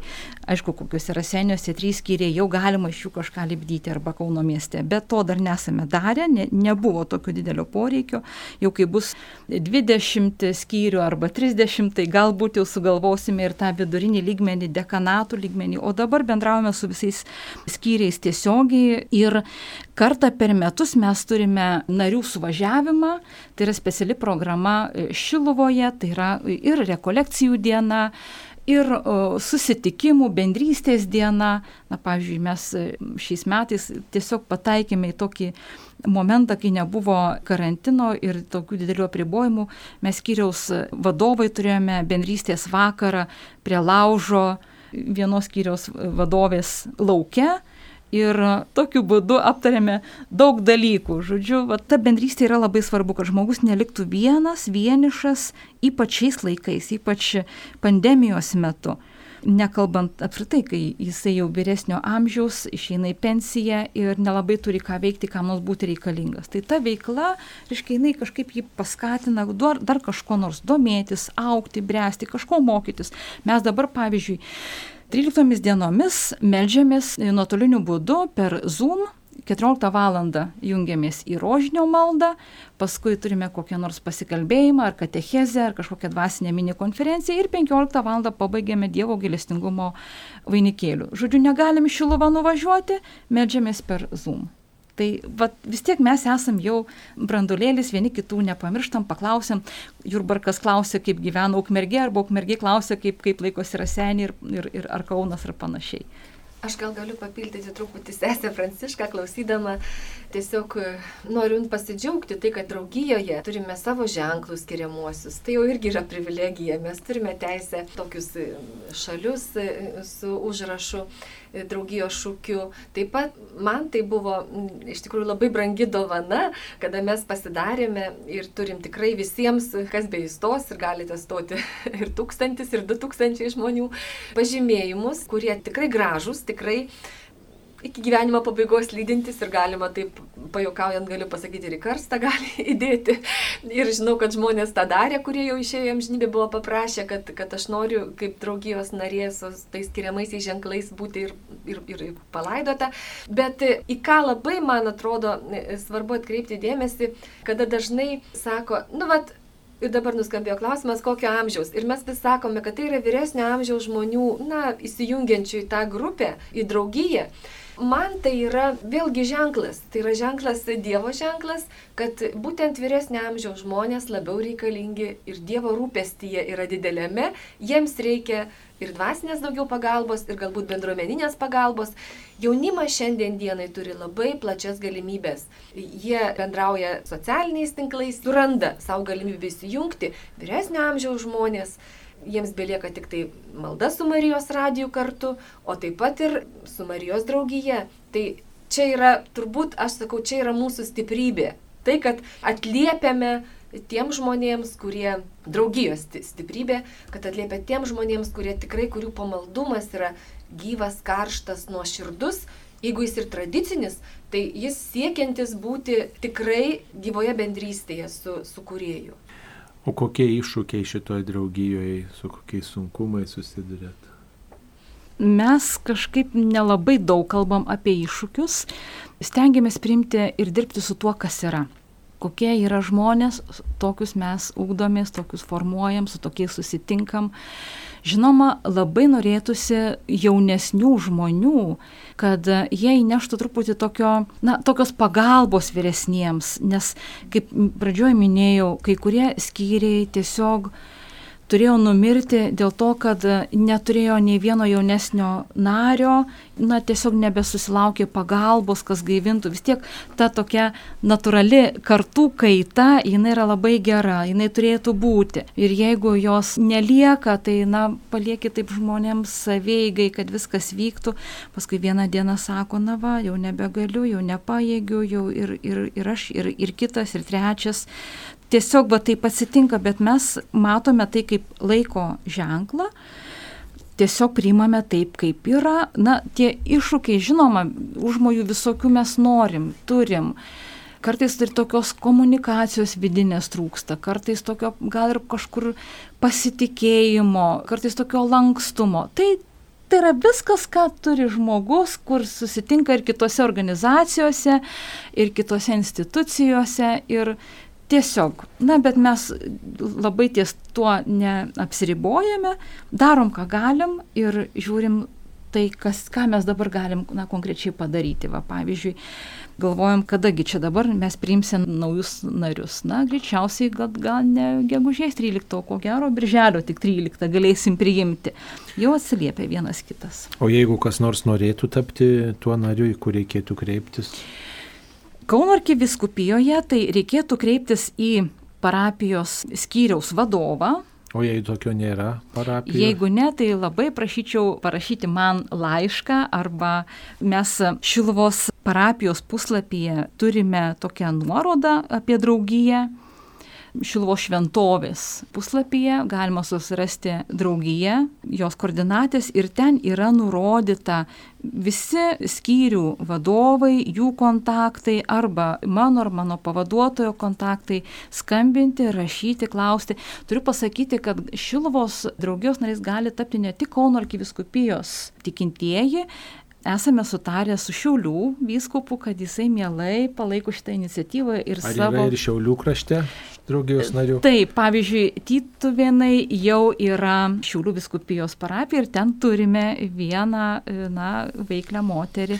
[0.51, 5.09] aišku, kokiuose raseniuose trys skyriai jau galima iš jų kažką lipdyti arba Kauno mieste, bet
[5.11, 8.21] to dar nesame darę, ne, nebuvo tokio didelio poreikio.
[8.63, 9.13] Jau kai bus
[9.49, 15.93] 20 skyrių arba 30, tai galbūt jau sugalvosime ir tą vidurinį lygmenį, dekanatų lygmenį, o
[15.97, 17.23] dabar bendraujame su visais
[17.69, 19.41] skyriais tiesiogiai ir
[19.95, 23.13] kartą per metus mes turime narių suvažiavimą,
[23.55, 28.09] tai yra speciali programa Šiluvoje, tai yra ir rekolekcijų diena,
[28.69, 28.89] ir
[29.41, 31.59] susitikimų, bendrystės diena.
[31.91, 32.67] Na, pavyzdžiui, mes
[33.21, 35.49] šiais metais tiesiog pataikėme į tokį
[36.11, 39.67] momentą, kai nebuvo karantino ir tokių didelių apribojimų.
[40.05, 43.27] Mes skyriaus vadovai turėjome bendrystės vakarą
[43.65, 44.57] prie laužo
[44.91, 47.59] vienos skyriaus vadovės laukia.
[48.15, 48.37] Ir
[48.77, 49.97] tokiu būdu aptarėme
[50.29, 51.19] daug dalykų.
[51.25, 55.49] Žodžiu, va, ta bendrystė yra labai svarbu, kad žmogus neliktų vienas, vienišas,
[55.83, 57.33] ypač šiais laikais, ypač
[57.83, 58.95] pandemijos metu
[59.45, 65.29] nekalbant apskritai, kai jisai jau vyresnio amžiaus, išeina į pensiją ir nelabai turi ką veikti,
[65.31, 66.49] kam nors būti reikalingas.
[66.51, 67.35] Tai ta veikla,
[67.69, 73.13] reiškia, jinai kažkaip jį paskatina dar, dar kažko nors domėtis, aukti, bręsti, kažko mokytis.
[73.45, 74.39] Mes dabar, pavyzdžiui,
[75.13, 79.03] 13 dienomis melžiamės nuotoliniu būdu per Zoom
[79.45, 80.17] 14 val.
[80.65, 82.31] jungiamės į rožinio maldą,
[82.81, 88.23] paskui turime kokią nors pasikalbėjimą ar katechezę ar kažkokią dvasinę mini konferenciją ir 15 val.
[88.23, 89.93] pabaigėme Dievo gilestingumo
[90.49, 91.13] vainikėlių.
[91.13, 94.49] Žodžiu, negalim Šiluvą nuvažiuoti, medžiamės per Zoom.
[94.95, 95.07] Tai
[95.39, 99.63] vat, vis tiek mes esam jau brandulėlis, vieni kitų nepamirštam, paklausim.
[100.07, 104.87] Jurbarkas klausė, kaip gyvena Ukmergė, arba Ukmergė klausė, kaip, kaip laikosi Rasenė ir, ir, ir
[104.95, 106.07] ar Kaunas ar panašiai.
[106.65, 109.75] Aš gal galiu papildyti truputį sesę Prancišką, klausydama.
[110.33, 110.93] Tiesiog e,
[111.29, 115.37] noriu pasidžiaugti tai, kad draugijoje turime savo ženklus skiriamuosius.
[115.45, 116.79] Tai jau irgi yra privilegija.
[116.81, 118.47] Mes turime teisę tokius e,
[119.03, 119.67] šalius e,
[120.09, 121.03] su užrašu
[121.63, 122.69] draugijos šūkiu.
[122.95, 124.41] Taip pat man tai buvo
[124.91, 126.49] iš tikrųjų labai brangi dovana,
[126.83, 131.59] kada mes pasidarėme ir turim tikrai visiems, kas be įstos ir galite stoti
[132.01, 133.89] ir tūkstantis, ir du tūkstančiai žmonių
[134.37, 136.85] pažymėjimus, kurie tikrai gražus, tikrai
[137.85, 140.17] iki gyvenimo pabaigos lydintis ir galima taip,
[140.55, 143.17] pajokaujant galiu pasakyti, ir į karstą gali įdėti.
[143.69, 147.69] Ir žinau, kad žmonės tą darė, kurie jau išėjo amžinybė, buvo paprašę, kad, kad aš
[147.73, 149.43] noriu kaip draugijos narės,
[149.73, 151.33] tais skiriamaisiais ženklais būti ir,
[151.69, 152.91] ir, ir palaidota.
[153.29, 155.37] Bet į ką labai, man atrodo,
[155.85, 157.13] svarbu atkreipti dėmesį,
[157.47, 159.33] kada dažnai sako, nu, vat,
[159.83, 161.73] Ir dabar nuskambėjo klausimas, kokio amžiaus.
[161.75, 166.29] Ir mes vis sakome, kad tai yra vyresnio amžiaus žmonių, na, įsijungiančių į tą grupę,
[166.55, 167.25] į draugiją.
[167.75, 171.65] Man tai yra vėlgi ženklas, tai yra ženklas Dievo ženklas,
[171.99, 178.45] kad būtent vyresnio amžiaus žmonės labiau reikalingi ir Dievo rūpestyje yra didelėme, jiems reikia
[178.79, 181.91] ir dvasinės daugiau pagalbos, ir galbūt bendruomeninės pagalbos.
[182.39, 185.43] Jaunimas šiandien dienai turi labai plačias galimybės.
[185.75, 191.75] Jie bendrauja socialiniais tinklais, suranda savo galimybę įsijungti vyresnio amžiaus žmonės
[192.25, 195.35] jiems belieka tik tai malda su Marijos radiju kartu,
[195.65, 197.85] o taip pat ir su Marijos draugija.
[198.15, 198.25] Tai
[198.69, 201.53] čia yra, turbūt, aš sakau, čia yra mūsų stiprybė.
[201.85, 203.43] Tai, kad atliepiame
[203.91, 206.81] tiem žmonėms, kurie draugijos stiprybė,
[207.13, 210.13] kad atliepia tiem žmonėms, kurie tikrai, kurių pamaldumas yra
[210.49, 212.45] gyvas, karštas, nuoširdus,
[212.85, 213.99] jeigu jis ir tradicinis,
[214.31, 219.17] tai jis siekiantis būti tikrai gyvoje bendrystėje su, su kurėju.
[219.85, 224.11] O kokie iššūkiai šitoje draugijoje, su kokiais sunkumais susidurėt?
[225.21, 228.65] Mes kažkaip nelabai daug kalbam apie iššūkius,
[229.23, 231.63] stengiamės priimti ir dirbti su tuo, kas yra
[232.25, 233.41] kokie yra žmonės,
[233.81, 237.31] tokius mes ugdomės, tokius formuojam, su tokiais susitinkam.
[238.05, 241.61] Žinoma, labai norėtųsi jaunesnių žmonių,
[242.21, 244.11] kad jie įneštų truputį tokio,
[244.45, 246.91] na, tokios pagalbos vyresniems, nes,
[247.33, 247.49] kaip
[247.81, 250.69] pradžioje minėjau, kai kurie skyriai tiesiog
[251.49, 256.23] turėjo numirti dėl to, kad neturėjo nei vieno jaunesnio nario,
[256.57, 259.51] na tiesiog nebesusilaukė pagalbos, kas gaivintų.
[259.53, 259.85] Vis tiek
[260.19, 260.69] ta tokia
[261.03, 265.45] natūrali kartų kaita, jinai yra labai gera, jinai turėtų būti.
[265.59, 271.15] Ir jeigu jos nelieka, tai, na, palieki taip žmonėms saveigai, kad viskas vyktų.
[271.55, 276.29] Paskui vieną dieną sako, na va, jau nebegaliu, jau nepajėgiu, jau ir, ir, ir aš,
[276.35, 277.85] ir, ir kitas, ir trečias
[278.53, 282.89] tiesiog va taip atsitinka, bet mes matome tai kaip laiko ženklą,
[283.99, 285.89] tiesiog priimame taip, kaip yra.
[285.97, 287.65] Na, tie iššūkiai, žinoma,
[287.95, 290.35] užmojų visokių mes norim, turim.
[291.05, 295.75] kartais ir tokios komunikacijos vidinės trūksta, kartais tokio gal ir kažkur
[296.19, 299.09] pasitikėjimo, kartais tokio lankstumo.
[299.13, 299.35] Tai
[299.85, 304.57] Tai yra viskas, ką turi žmogus, kur susitinka ir kitose organizacijose,
[305.13, 306.89] ir kitose institucijose.
[307.05, 307.35] Ir
[307.91, 309.27] tiesiog, na, bet mes
[309.79, 312.55] labai ties tuo neapsiribojame,
[312.91, 315.05] darom, ką galim ir žiūrim
[315.55, 318.27] tai, kas, ką mes dabar galim na, konkrečiai padaryti.
[318.31, 318.91] Va, pavyzdžiui,
[319.61, 322.81] galvojam, kadagi čia dabar mes priimsim naujus narius.
[322.87, 328.35] Na, greičiausiai, gal, gal ne gegužės 13, o ko gero, birželio tik 13 galėsim priimti.
[328.81, 330.25] Jau atsiliepia vienas kitas.
[330.43, 332.09] O jeigu kas nors norėtų tapti
[332.43, 334.11] tuo nariu, į kur reikėtų kreiptis?
[335.25, 338.27] Kauno arkiviskupijoje tai reikėtų kreiptis į
[338.61, 340.83] parapijos skyriaus vadovą,
[341.15, 342.81] O jei tokio nėra parapijoje?
[342.81, 346.71] Jeigu ne, tai labai prašyčiau parašyti man laišką arba
[347.23, 352.89] mes Šilvos parapijos puslapyje turime tokią nuorodą apie draugiją
[353.83, 361.03] Šilvo šventovės puslapyje galima susirasti draugiją, jos koordinatės ir ten yra nurodyta
[361.43, 367.81] visi skyrių vadovai, jų kontaktai arba mano ar mano pavaduotojo kontaktai,
[368.13, 369.97] skambinti, rašyti, klausti.
[370.29, 376.05] Turiu pasakyti, kad Šilvos draugijos narys gali tapti ne tik Kauno arkiviskupijos tikintieji,
[376.65, 381.99] esame sutarę su Šiaulių vyskupu, kad jisai mielai palaiko šitą iniciatyvą ir Ar savo...
[381.99, 383.03] Yra ir Šiaulių krašte
[383.49, 384.19] draugijos narių?
[384.25, 390.47] Taip, pavyzdžiui, Tytuvėnai jau yra Šiaulių viskupijos parapija ir ten turime vieną,
[390.93, 391.11] na,
[391.49, 392.39] veiklę moterį.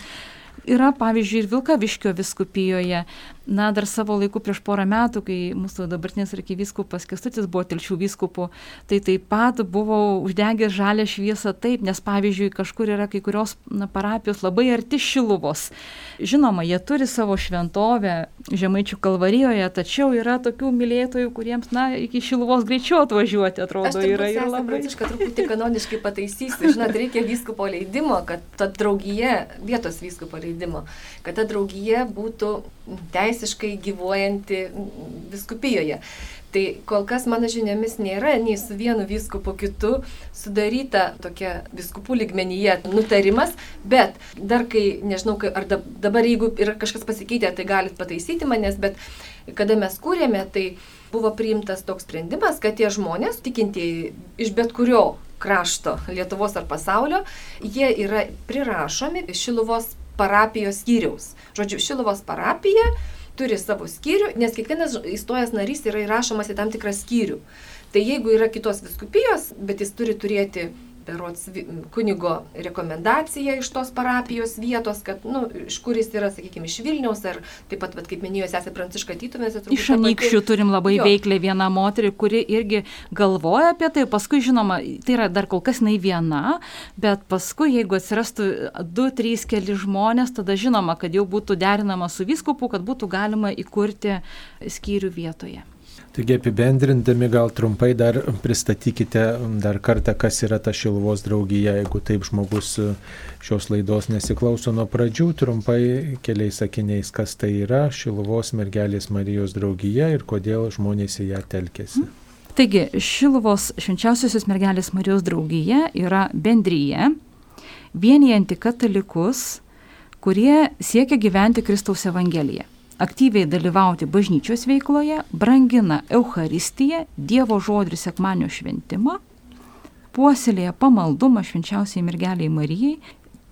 [0.66, 3.04] Yra, pavyzdžiui, ir Vilkaviškio viskupijoje
[3.48, 8.50] na, dar savo laiku prieš porą metų, kai mūsų dabartinis arkivyskupas Kestutis buvo telšių vyskupų,
[8.90, 13.88] tai taip pat buvo uždegęs žalę šviesą taip, nes pavyzdžiui, kažkur yra kai kurios na,
[13.92, 15.70] parapijos labai arti Šiluvos.
[16.20, 18.16] Žinoma, jie turi savo šventovę
[18.46, 24.50] Žemaičių kalvarijoje, tačiau yra tokių mylėtojų, kuriems, na, iki Šiluvos greičiau atvažiuoti, atrodo, yra ir
[24.50, 24.82] labai.
[24.86, 30.86] Aš truputį kanoniškai pataisysiu, žinot, reikia vyskupo leidimo, kad ta draugija, vietos vyskupo leidimo,
[31.26, 32.52] kad ta draugija būtų
[33.14, 34.66] teisiškai gyvuojanti
[35.32, 36.00] viskupijoje.
[36.56, 39.98] Tai kol kas mano žiniomis nėra nei su vienu vyskupu kitu
[40.32, 43.52] sudaryta tokia viskupų ligmenyje nutarimas,
[43.84, 48.96] bet dar kai, nežinau, ar dabar jeigu yra kažkas pasikeitę, tai galit pataisyti manęs, bet
[49.58, 50.66] kada mes kūrėme, tai
[51.12, 57.26] buvo priimtas toks sprendimas, kad tie žmonės, tikintieji iš bet kurio krašto Lietuvos ar pasaulio,
[57.60, 61.34] jie yra prirašomi Šiluvos parapijos skyriaus.
[61.58, 62.88] Žodžiu, Šilovos parapija
[63.40, 67.40] turi savo skyrių, nes kiekvienas įstojęs narys yra įrašomas į tam tikrą skyrių.
[67.94, 70.70] Tai jeigu yra kitos viskupijos, bet jis turi turėti
[71.06, 71.50] berots
[71.94, 77.24] kunigo rekomendacija iš tos parapijos vietos, kad, nu, iš kur jis yra, sakykime, iš Vilniaus,
[77.30, 79.62] ar taip pat, vat, kaip minėjo, esate Pranciška Tytumėse.
[79.74, 81.06] Iš anykščių turim labai jo.
[81.08, 82.84] veiklę vieną moterį, kuri irgi
[83.16, 86.58] galvoja apie tai, paskui, žinoma, tai yra dar kol kas nei viena,
[86.98, 88.50] bet paskui, jeigu atsirastų
[88.86, 93.54] du, trys, keli žmonės, tada žinoma, kad jau būtų derinama su viskupu, kad būtų galima
[93.54, 94.20] įkurti
[94.66, 95.64] skyrių vietoje.
[96.16, 99.24] Taigi apibendrindami gal trumpai dar pristatykite
[99.60, 102.70] dar kartą, kas yra ta Šilvos draugija, jeigu taip žmogus
[103.44, 105.80] šios laidos nesiklauso nuo pradžių, trumpai
[106.24, 112.06] keliais sakiniais, kas tai yra Šilvos mergelės Marijos draugija ir kodėl žmonės į ją telkėsi.
[112.56, 117.10] Taigi, Šilvos švenčiausiosios mergelės Marijos draugija yra bendryje,
[117.92, 119.60] vienijanti katalikus,
[120.24, 129.20] kurie siekia gyventi Kristaus Evangeliją aktyviai dalyvauti bažnyčios veikloje, brangina Eucharistiją, Dievo žodžių sekmanio šventimą,
[130.16, 132.96] puoselėja pamaldumą švenčiausiai mergeliai Marijai,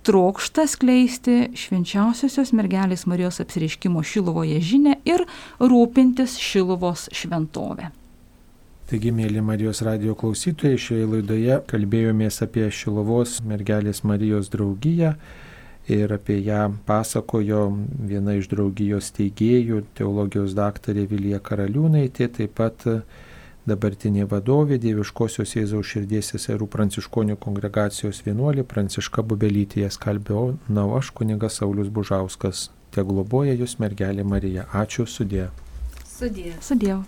[0.03, 5.25] trokšta skleisti švenčiausiosios mergelės Marijos apsireiškimo Šilovoje žinę ir
[5.59, 7.91] rūpintis Šilovos šventovę.
[8.89, 15.15] Taigi, mėly Marijos radio klausytojai, šioje laidoje kalbėjomės apie Šilovos mergelės Marijos draugiją
[15.87, 17.65] ir apie ją pasakojo
[18.09, 22.85] viena iš draugijos teigėjų, teologijos daktarė Vilija Karaliūnaitė, taip pat
[23.67, 31.11] dabartinė vadovė Dieviškosios Jėzaus širdies seserų pranciškonių kongregacijos vienuolė Pranciška Bubelytė, jas kalbėjau, na, aš
[31.15, 32.69] kunigas Saulis Bužauskas.
[32.93, 34.67] Te globoja jūs mergelė Marija.
[34.71, 35.49] Ačiū sudė.
[36.05, 36.53] Sudė.
[36.61, 37.03] Sudėjau.